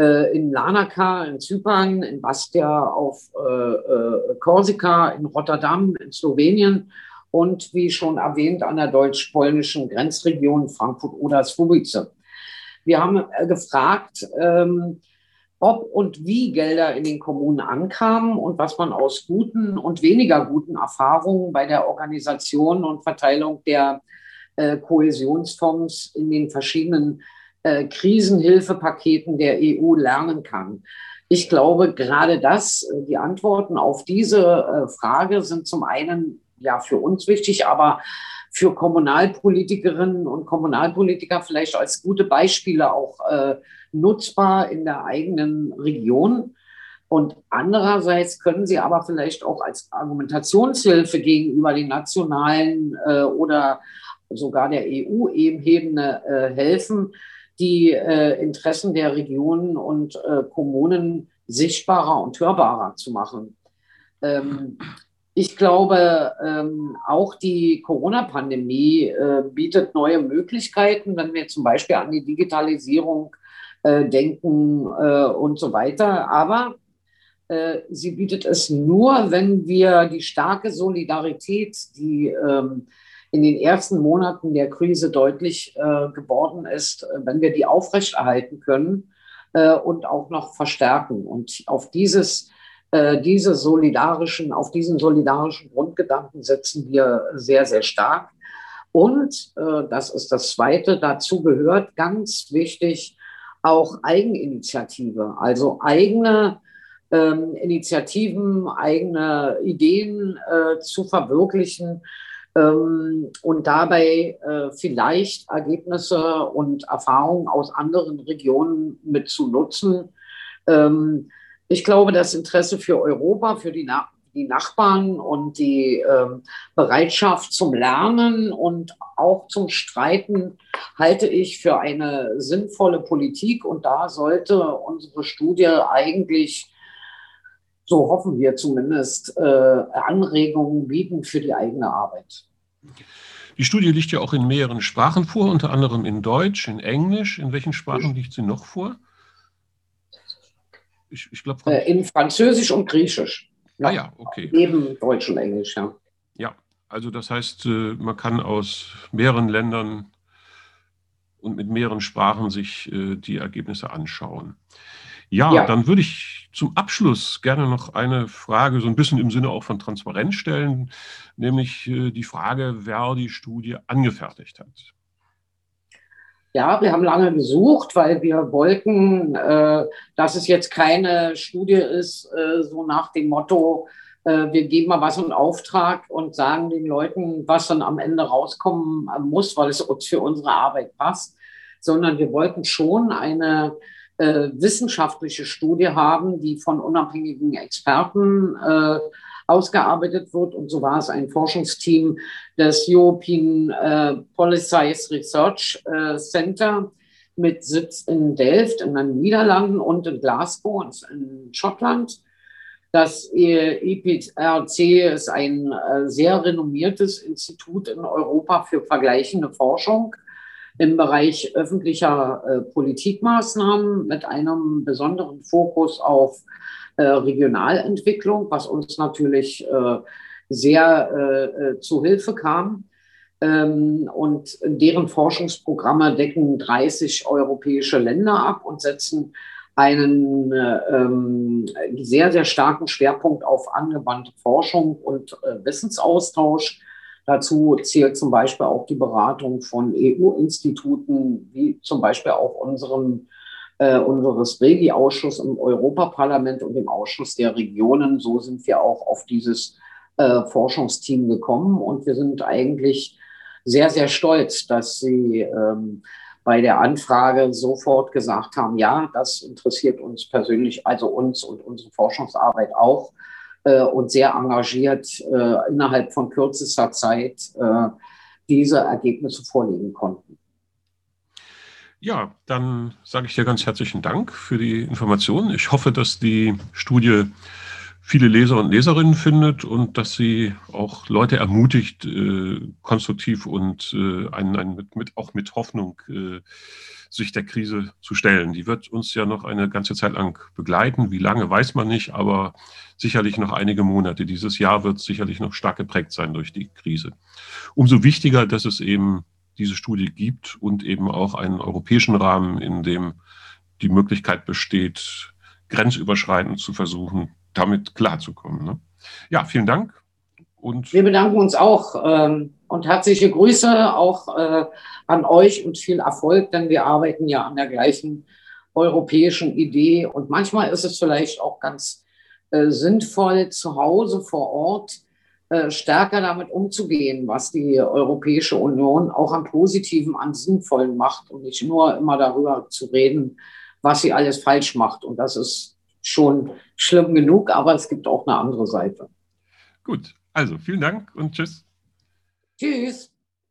äh, 0.00 0.34
in 0.34 0.50
Lanaka, 0.50 1.24
in 1.24 1.40
Zypern, 1.40 2.02
in 2.02 2.22
Bastia 2.22 2.84
auf 2.84 3.28
äh, 3.34 4.34
Korsika, 4.40 5.10
in 5.10 5.26
Rotterdam, 5.26 5.94
in 6.00 6.10
Slowenien 6.10 6.90
und 7.30 7.74
wie 7.74 7.90
schon 7.90 8.16
erwähnt 8.16 8.62
an 8.62 8.76
der 8.76 8.88
deutsch-polnischen 8.88 9.88
Grenzregion 9.90 10.68
Frankfurt-Oder-Słubice. 10.70 12.10
Wir 12.84 13.02
haben 13.02 13.18
äh, 13.18 13.46
gefragt, 13.46 14.26
ähm, 14.40 15.00
ob 15.58 15.82
und 15.92 16.24
wie 16.24 16.52
Gelder 16.52 16.94
in 16.96 17.04
den 17.04 17.18
Kommunen 17.18 17.60
ankamen 17.60 18.38
und 18.38 18.56
was 18.58 18.78
man 18.78 18.94
aus 18.94 19.26
guten 19.26 19.76
und 19.76 20.00
weniger 20.00 20.46
guten 20.46 20.76
Erfahrungen 20.76 21.52
bei 21.52 21.66
der 21.66 21.86
Organisation 21.86 22.84
und 22.84 23.02
Verteilung 23.02 23.62
der 23.66 24.00
äh, 24.56 24.78
Kohäsionsfonds 24.78 26.14
in 26.14 26.30
den 26.30 26.50
verschiedenen 26.50 27.20
äh, 27.62 27.84
Krisenhilfepaketen 27.86 29.38
der 29.38 29.58
EU 29.60 29.94
lernen 29.94 30.42
kann. 30.42 30.82
Ich 31.28 31.48
glaube, 31.48 31.94
gerade 31.94 32.40
das, 32.40 32.82
äh, 32.82 33.06
die 33.06 33.16
Antworten 33.16 33.78
auf 33.78 34.04
diese 34.04 34.40
äh, 34.40 34.88
Frage 34.88 35.42
sind 35.42 35.66
zum 35.66 35.84
einen 35.84 36.40
ja 36.58 36.80
für 36.80 36.96
uns 36.96 37.26
wichtig, 37.28 37.66
aber 37.66 38.00
für 38.50 38.74
Kommunalpolitikerinnen 38.74 40.26
und 40.26 40.44
Kommunalpolitiker 40.44 41.40
vielleicht 41.42 41.76
als 41.76 42.02
gute 42.02 42.24
Beispiele 42.24 42.92
auch 42.92 43.18
äh, 43.30 43.56
nutzbar 43.92 44.70
in 44.70 44.84
der 44.84 45.04
eigenen 45.04 45.72
Region. 45.72 46.56
Und 47.08 47.36
andererseits 47.48 48.38
können 48.38 48.66
sie 48.66 48.78
aber 48.78 49.02
vielleicht 49.02 49.44
auch 49.44 49.60
als 49.62 49.88
Argumentationshilfe 49.90 51.20
gegenüber 51.20 51.74
den 51.74 51.88
nationalen 51.88 52.96
äh, 53.06 53.22
oder 53.22 53.80
sogar 54.30 54.68
der 54.68 54.84
EU-Ebene 54.86 56.22
äh, 56.24 56.54
helfen, 56.54 57.12
die 57.60 57.92
äh, 57.92 58.42
Interessen 58.42 58.94
der 58.94 59.14
Regionen 59.14 59.76
und 59.76 60.16
äh, 60.16 60.42
Kommunen 60.50 61.30
sichtbarer 61.46 62.22
und 62.22 62.40
hörbarer 62.40 62.96
zu 62.96 63.12
machen. 63.12 63.56
Ähm, 64.22 64.78
ich 65.34 65.56
glaube, 65.56 66.32
ähm, 66.44 66.96
auch 67.06 67.36
die 67.36 67.82
Corona-Pandemie 67.82 69.04
äh, 69.04 69.42
bietet 69.52 69.94
neue 69.94 70.20
Möglichkeiten, 70.20 71.16
wenn 71.16 71.32
wir 71.32 71.46
zum 71.46 71.62
Beispiel 71.62 71.96
an 71.96 72.10
die 72.10 72.24
Digitalisierung 72.24 73.34
äh, 73.82 74.06
denken 74.06 74.86
äh, 74.86 75.26
und 75.26 75.58
so 75.58 75.72
weiter. 75.72 76.30
Aber 76.30 76.74
äh, 77.48 77.78
sie 77.90 78.12
bietet 78.12 78.44
es 78.44 78.70
nur, 78.70 79.30
wenn 79.30 79.66
wir 79.66 80.06
die 80.06 80.22
starke 80.22 80.72
Solidarität, 80.72 81.76
die 81.96 82.28
ähm, 82.28 82.88
in 83.32 83.42
den 83.42 83.56
ersten 83.56 84.00
Monaten 84.00 84.54
der 84.54 84.68
Krise 84.70 85.10
deutlich 85.10 85.76
äh, 85.76 86.08
geworden 86.12 86.66
ist, 86.66 87.04
äh, 87.04 87.06
wenn 87.24 87.40
wir 87.40 87.52
die 87.52 87.66
aufrechterhalten 87.66 88.60
können 88.60 89.12
äh, 89.52 89.74
und 89.74 90.06
auch 90.06 90.30
noch 90.30 90.54
verstärken. 90.54 91.24
Und 91.26 91.62
auf 91.66 91.90
dieses, 91.90 92.50
äh, 92.90 93.20
diese 93.20 93.54
solidarischen, 93.54 94.52
auf 94.52 94.70
diesen 94.70 94.98
solidarischen 94.98 95.70
Grundgedanken 95.72 96.42
setzen 96.42 96.90
wir 96.90 97.24
sehr, 97.34 97.66
sehr 97.66 97.82
stark. 97.82 98.30
Und 98.92 99.52
äh, 99.56 99.88
das 99.88 100.10
ist 100.10 100.32
das 100.32 100.50
Zweite, 100.50 100.98
dazu 100.98 101.42
gehört 101.42 101.94
ganz 101.94 102.48
wichtig 102.50 103.16
auch 103.62 103.98
Eigeninitiative, 104.02 105.36
also 105.38 105.78
eigene 105.82 106.60
ähm, 107.12 107.54
Initiativen, 107.54 108.68
eigene 108.68 109.58
Ideen 109.62 110.38
äh, 110.50 110.80
zu 110.80 111.04
verwirklichen 111.04 112.02
ähm, 112.56 113.30
und 113.42 113.66
dabei 113.66 114.38
äh, 114.42 114.70
vielleicht 114.72 115.48
Ergebnisse 115.50 116.44
und 116.46 116.84
Erfahrungen 116.88 117.48
aus 117.48 117.72
anderen 117.74 118.20
Regionen 118.20 118.98
mit 119.02 119.28
zu 119.28 119.48
nutzen. 119.48 120.10
Ähm, 120.66 121.30
ich 121.68 121.84
glaube, 121.84 122.12
das 122.12 122.34
Interesse 122.34 122.78
für 122.78 123.00
Europa, 123.00 123.56
für 123.56 123.72
die, 123.72 123.84
Na 123.84 124.08
die 124.34 124.46
Nachbarn 124.46 125.18
und 125.18 125.58
die 125.58 126.04
ähm, 126.08 126.42
Bereitschaft 126.74 127.52
zum 127.52 127.74
Lernen 127.74 128.52
und 128.52 128.94
auch 129.16 129.48
zum 129.48 129.68
Streiten 129.68 130.58
halte 130.96 131.26
ich 131.26 131.60
für 131.60 131.78
eine 131.78 132.40
sinnvolle 132.40 133.00
Politik. 133.00 133.64
Und 133.64 133.84
da 133.84 134.08
sollte 134.08 134.62
unsere 134.62 135.24
Studie 135.24 135.66
eigentlich 135.66 136.69
so 137.90 138.08
hoffen 138.08 138.38
wir 138.38 138.54
zumindest, 138.54 139.36
äh, 139.36 139.42
Anregungen 139.42 140.86
bieten 140.86 141.24
für 141.24 141.40
die 141.40 141.52
eigene 141.52 141.92
Arbeit. 141.92 142.44
Die 143.58 143.64
Studie 143.64 143.90
liegt 143.90 144.12
ja 144.12 144.20
auch 144.20 144.32
in 144.32 144.46
mehreren 144.46 144.80
Sprachen 144.80 145.24
vor, 145.24 145.50
unter 145.50 145.70
anderem 145.70 146.04
in 146.04 146.22
Deutsch, 146.22 146.68
in 146.68 146.78
Englisch. 146.78 147.40
In 147.40 147.50
welchen 147.52 147.72
Sprachen 147.72 148.14
liegt 148.14 148.32
sie 148.32 148.42
noch 148.42 148.64
vor? 148.64 148.96
Ich, 151.10 151.28
ich 151.32 151.42
glaube. 151.42 151.60
Äh, 151.66 151.90
in 151.90 152.04
Französisch 152.04 152.70
und 152.70 152.88
Griechisch. 152.88 153.50
Ja, 153.78 153.88
ah 153.88 153.90
ja, 153.90 154.12
okay. 154.18 154.48
Neben 154.52 154.96
Deutsch 155.00 155.28
und 155.28 155.38
Englisch, 155.38 155.74
ja. 155.76 155.92
Ja, 156.38 156.54
also 156.88 157.10
das 157.10 157.28
heißt, 157.28 157.66
äh, 157.66 157.94
man 157.98 158.16
kann 158.16 158.38
aus 158.38 158.92
mehreren 159.10 159.48
Ländern 159.48 160.12
und 161.40 161.56
mit 161.56 161.68
mehreren 161.68 162.00
Sprachen 162.00 162.50
sich 162.50 162.90
äh, 162.92 163.16
die 163.16 163.38
Ergebnisse 163.38 163.90
anschauen. 163.90 164.54
Ja, 165.28 165.52
ja, 165.52 165.66
dann 165.66 165.88
würde 165.88 166.02
ich 166.02 166.39
zum 166.52 166.76
Abschluss 166.76 167.42
gerne 167.42 167.68
noch 167.68 167.94
eine 167.94 168.28
Frage 168.28 168.80
so 168.80 168.88
ein 168.88 168.96
bisschen 168.96 169.18
im 169.18 169.30
Sinne 169.30 169.48
auch 169.48 169.64
von 169.64 169.78
Transparenz 169.78 170.34
stellen, 170.34 170.90
nämlich 171.36 171.86
äh, 171.86 172.10
die 172.10 172.24
Frage, 172.24 172.74
wer 172.80 173.14
die 173.14 173.28
Studie 173.28 173.76
angefertigt 173.86 174.58
hat. 174.58 174.94
Ja, 176.52 176.80
wir 176.80 176.90
haben 176.90 177.04
lange 177.04 177.32
gesucht, 177.32 177.94
weil 177.94 178.22
wir 178.22 178.50
wollten, 178.50 179.36
äh, 179.36 179.84
dass 180.16 180.34
es 180.34 180.48
jetzt 180.48 180.70
keine 180.70 181.36
Studie 181.36 181.74
ist, 181.74 182.24
äh, 182.32 182.64
so 182.64 182.84
nach 182.84 183.12
dem 183.12 183.28
Motto, 183.28 183.86
äh, 184.24 184.52
wir 184.52 184.66
geben 184.66 184.88
mal 184.88 185.00
was 185.00 185.16
in 185.16 185.30
Auftrag 185.30 186.04
und 186.08 186.34
sagen 186.34 186.70
den 186.70 186.86
Leuten, 186.86 187.46
was 187.46 187.68
dann 187.68 187.82
am 187.82 188.00
Ende 188.00 188.24
rauskommen 188.24 189.08
muss, 189.20 189.56
weil 189.56 189.68
es 189.70 189.80
uns 189.80 190.08
für 190.08 190.20
unsere 190.20 190.50
Arbeit 190.50 190.96
passt, 190.98 191.36
sondern 191.78 192.18
wir 192.18 192.32
wollten 192.32 192.64
schon 192.64 193.12
eine 193.12 193.76
äh, 194.20 194.50
wissenschaftliche 194.52 195.46
Studie 195.46 195.88
haben, 195.88 196.40
die 196.40 196.58
von 196.58 196.78
unabhängigen 196.78 197.54
Experten 197.54 198.54
äh, 198.56 198.98
ausgearbeitet 199.46 200.34
wird. 200.34 200.54
Und 200.54 200.70
so 200.70 200.82
war 200.82 200.98
es 200.98 201.08
ein 201.08 201.30
Forschungsteam 201.30 202.18
des 202.58 202.86
European 202.88 203.70
äh, 203.70 204.16
Policies 204.36 205.10
Research 205.10 205.82
äh, 205.86 206.18
Center 206.18 206.92
mit 207.36 207.64
Sitz 207.64 208.02
in 208.02 208.36
Delft 208.36 208.82
in 208.82 208.94
den 208.94 209.20
Niederlanden 209.20 209.80
und 209.80 210.06
in 210.06 210.20
Glasgow 210.20 210.84
in 211.10 211.48
Schottland. 211.52 212.20
Das 212.92 213.30
EPRC 213.32 214.78
ist 215.14 215.28
ein 215.30 215.72
äh, 215.72 216.10
sehr 216.10 216.44
renommiertes 216.44 217.22
Institut 217.22 217.88
in 217.88 218.00
Europa 218.00 218.64
für 218.64 218.82
vergleichende 218.82 219.50
Forschung 219.50 220.14
im 220.80 220.96
Bereich 220.96 221.54
öffentlicher 221.54 222.42
äh, 222.46 222.60
Politikmaßnahmen 222.62 224.06
mit 224.06 224.24
einem 224.24 224.82
besonderen 224.86 225.42
Fokus 225.42 226.00
auf 226.00 226.42
äh, 226.96 227.02
Regionalentwicklung, 227.02 228.50
was 228.50 228.66
uns 228.66 228.96
natürlich 228.96 229.68
äh, 229.68 229.98
sehr 230.48 231.10
äh, 231.14 231.44
äh, 231.44 231.80
zu 231.80 232.02
Hilfe 232.02 232.34
kam. 232.34 232.84
Ähm, 233.42 234.10
und 234.10 234.56
deren 234.64 235.08
Forschungsprogramme 235.08 236.16
decken 236.16 236.58
30 236.58 237.26
europäische 237.26 237.98
Länder 237.98 238.42
ab 238.42 238.64
und 238.64 238.80
setzen 238.80 239.34
einen 239.76 240.50
äh, 240.50 240.78
ähm, 240.90 241.66
sehr, 241.98 242.32
sehr 242.32 242.46
starken 242.46 242.88
Schwerpunkt 242.88 243.44
auf 243.44 243.74
angewandte 243.74 244.32
Forschung 244.42 244.96
und 244.96 245.36
Wissensaustausch 245.62 246.80
Dazu 247.30 247.76
zählt 247.80 248.16
zum 248.16 248.32
Beispiel 248.32 248.66
auch 248.66 248.86
die 248.86 248.96
Beratung 248.96 249.62
von 249.62 249.94
EU-Instituten, 249.94 251.48
wie 251.52 251.78
zum 251.80 252.00
Beispiel 252.00 252.32
auch 252.32 252.56
unserem, 252.56 253.28
äh, 253.78 254.00
unseres 254.00 254.60
Regi-Ausschusses 254.60 255.44
im 255.44 255.56
Europaparlament 255.56 256.64
und 256.64 256.74
dem 256.74 256.88
Ausschuss 256.88 257.36
der 257.36 257.54
Regionen. 257.54 258.18
So 258.18 258.40
sind 258.40 258.66
wir 258.66 258.82
auch 258.82 259.06
auf 259.06 259.26
dieses 259.26 259.78
äh, 260.16 260.42
Forschungsteam 260.46 261.28
gekommen 261.28 261.80
und 261.80 262.04
wir 262.04 262.16
sind 262.16 262.42
eigentlich 262.42 263.16
sehr, 263.64 263.90
sehr 263.90 264.08
stolz, 264.08 264.66
dass 264.66 264.98
Sie 264.98 265.42
ähm, 265.42 266.02
bei 266.42 266.60
der 266.60 266.80
Anfrage 266.80 267.54
sofort 267.54 268.10
gesagt 268.10 268.56
haben, 268.56 268.76
ja, 268.76 269.08
das 269.14 269.42
interessiert 269.42 270.00
uns 270.00 270.28
persönlich, 270.28 270.84
also 270.84 271.06
uns 271.06 271.44
und 271.44 271.60
unsere 271.60 271.92
Forschungsarbeit 271.92 272.74
auch 272.74 273.12
äh, 273.64 273.82
und 273.82 274.10
sehr 274.10 274.34
engagiert 274.34 275.06
äh, 275.20 275.70
innerhalb 275.70 276.12
von 276.12 276.30
kürzester 276.30 276.90
Zeit 276.92 277.40
äh, 277.60 277.88
diese 278.48 278.78
Ergebnisse 278.78 279.44
vorlegen 279.44 279.92
konnten. 279.92 280.38
Ja, 282.02 282.34
dann 282.46 282.94
sage 283.04 283.26
ich 283.26 283.34
dir 283.34 283.44
ganz 283.44 283.66
herzlichen 283.66 284.00
Dank 284.00 284.32
für 284.32 284.56
die 284.56 284.82
Informationen. 284.82 285.54
Ich 285.54 285.70
hoffe, 285.70 285.92
dass 285.92 286.18
die 286.18 286.56
Studie 286.72 287.26
viele 288.10 288.26
Leser 288.26 288.58
und 288.58 288.72
Leserinnen 288.72 289.14
findet 289.14 289.64
und 289.64 289.96
dass 289.96 290.14
sie 290.14 290.52
auch 290.72 291.08
Leute 291.08 291.36
ermutigt, 291.36 292.04
äh, 292.04 292.60
konstruktiv 292.82 293.46
und 293.46 293.94
äh, 293.94 294.28
einen, 294.32 294.56
einen 294.56 294.74
mit, 294.74 294.96
mit, 294.96 295.16
auch 295.16 295.32
mit 295.32 295.54
Hoffnung 295.54 296.02
äh, 296.08 296.40
sich 297.08 297.30
der 297.30 297.44
Krise 297.44 297.92
zu 298.00 298.16
stellen. 298.16 298.52
Die 298.52 298.66
wird 298.66 298.88
uns 298.88 299.14
ja 299.14 299.26
noch 299.26 299.44
eine 299.44 299.68
ganze 299.68 299.94
Zeit 299.94 300.14
lang 300.14 300.36
begleiten. 300.56 301.12
Wie 301.12 301.18
lange 301.18 301.48
weiß 301.48 301.76
man 301.76 301.86
nicht, 301.86 302.12
aber 302.12 302.54
sicherlich 302.96 303.38
noch 303.38 303.52
einige 303.52 303.84
Monate. 303.84 304.26
Dieses 304.26 304.58
Jahr 304.58 304.82
wird 304.82 304.98
sicherlich 304.98 305.38
noch 305.38 305.54
stark 305.54 305.76
geprägt 305.76 306.10
sein 306.10 306.34
durch 306.34 306.52
die 306.52 306.68
Krise. 306.74 307.12
Umso 307.76 308.02
wichtiger, 308.02 308.44
dass 308.44 308.64
es 308.64 308.80
eben 308.80 309.24
diese 309.56 309.76
Studie 309.76 310.06
gibt 310.06 310.56
und 310.58 310.82
eben 310.82 311.08
auch 311.08 311.34
einen 311.34 311.60
europäischen 311.60 312.16
Rahmen, 312.16 312.60
in 312.60 312.82
dem 312.82 313.12
die 313.82 313.88
Möglichkeit 313.88 314.46
besteht, 314.46 315.32
grenzüberschreitend 315.70 316.60
zu 316.60 316.72
versuchen, 316.72 317.34
damit 317.54 317.94
klarzukommen. 317.94 318.64
Ne? 318.64 318.80
Ja, 319.30 319.44
vielen 319.44 319.66
Dank. 319.66 319.94
Und 320.56 320.92
Wir 320.92 321.02
bedanken 321.02 321.38
uns 321.38 321.54
auch 321.54 322.02
ähm, 322.04 322.54
und 322.68 322.86
herzliche 322.86 323.30
Grüße 323.30 323.94
auch 323.94 324.36
äh, 324.36 324.66
an 325.06 325.24
euch 325.24 325.64
und 325.64 325.78
viel 325.78 326.00
Erfolg, 326.00 326.52
denn 326.52 326.68
wir 326.68 326.84
arbeiten 326.84 327.28
ja 327.28 327.46
an 327.46 327.56
der 327.56 327.66
gleichen 327.66 328.26
europäischen 328.74 329.56
Idee. 329.56 330.06
Und 330.06 330.28
manchmal 330.28 330.70
ist 330.70 330.84
es 330.84 330.98
vielleicht 330.98 331.40
auch 331.40 331.60
ganz 331.60 332.04
äh, 332.50 332.70
sinnvoll, 332.70 333.48
zu 333.48 333.76
Hause 333.76 334.20
vor 334.20 334.50
Ort 334.50 335.00
äh, 335.48 335.70
stärker 335.70 336.20
damit 336.20 336.50
umzugehen, 336.50 337.26
was 337.26 337.50
die 337.50 337.80
Europäische 337.80 338.56
Union 338.56 339.10
auch 339.10 339.32
am 339.32 339.44
Positiven, 339.44 340.14
an 340.14 340.34
Sinnvollen 340.34 340.96
macht 340.96 341.30
und 341.30 341.42
nicht 341.42 341.62
nur 341.62 341.96
immer 341.96 342.18
darüber 342.18 342.66
zu 342.68 342.86
reden, 342.86 343.38
was 343.82 344.02
sie 344.02 344.12
alles 344.12 344.42
falsch 344.42 344.74
macht. 344.74 345.04
Und 345.04 345.16
das 345.16 345.36
ist 345.36 345.76
schon 346.02 346.52
schlimm 346.76 347.14
genug, 347.14 347.50
aber 347.50 347.74
es 347.74 347.88
gibt 347.88 348.06
auch 348.06 348.26
eine 348.26 348.36
andere 348.36 348.66
Seite. 348.66 349.08
Gut, 349.84 350.14
also 350.32 350.58
vielen 350.58 350.80
Dank 350.80 351.14
und 351.14 351.32
tschüss. 351.32 351.64
Tschüss. 352.58 353.10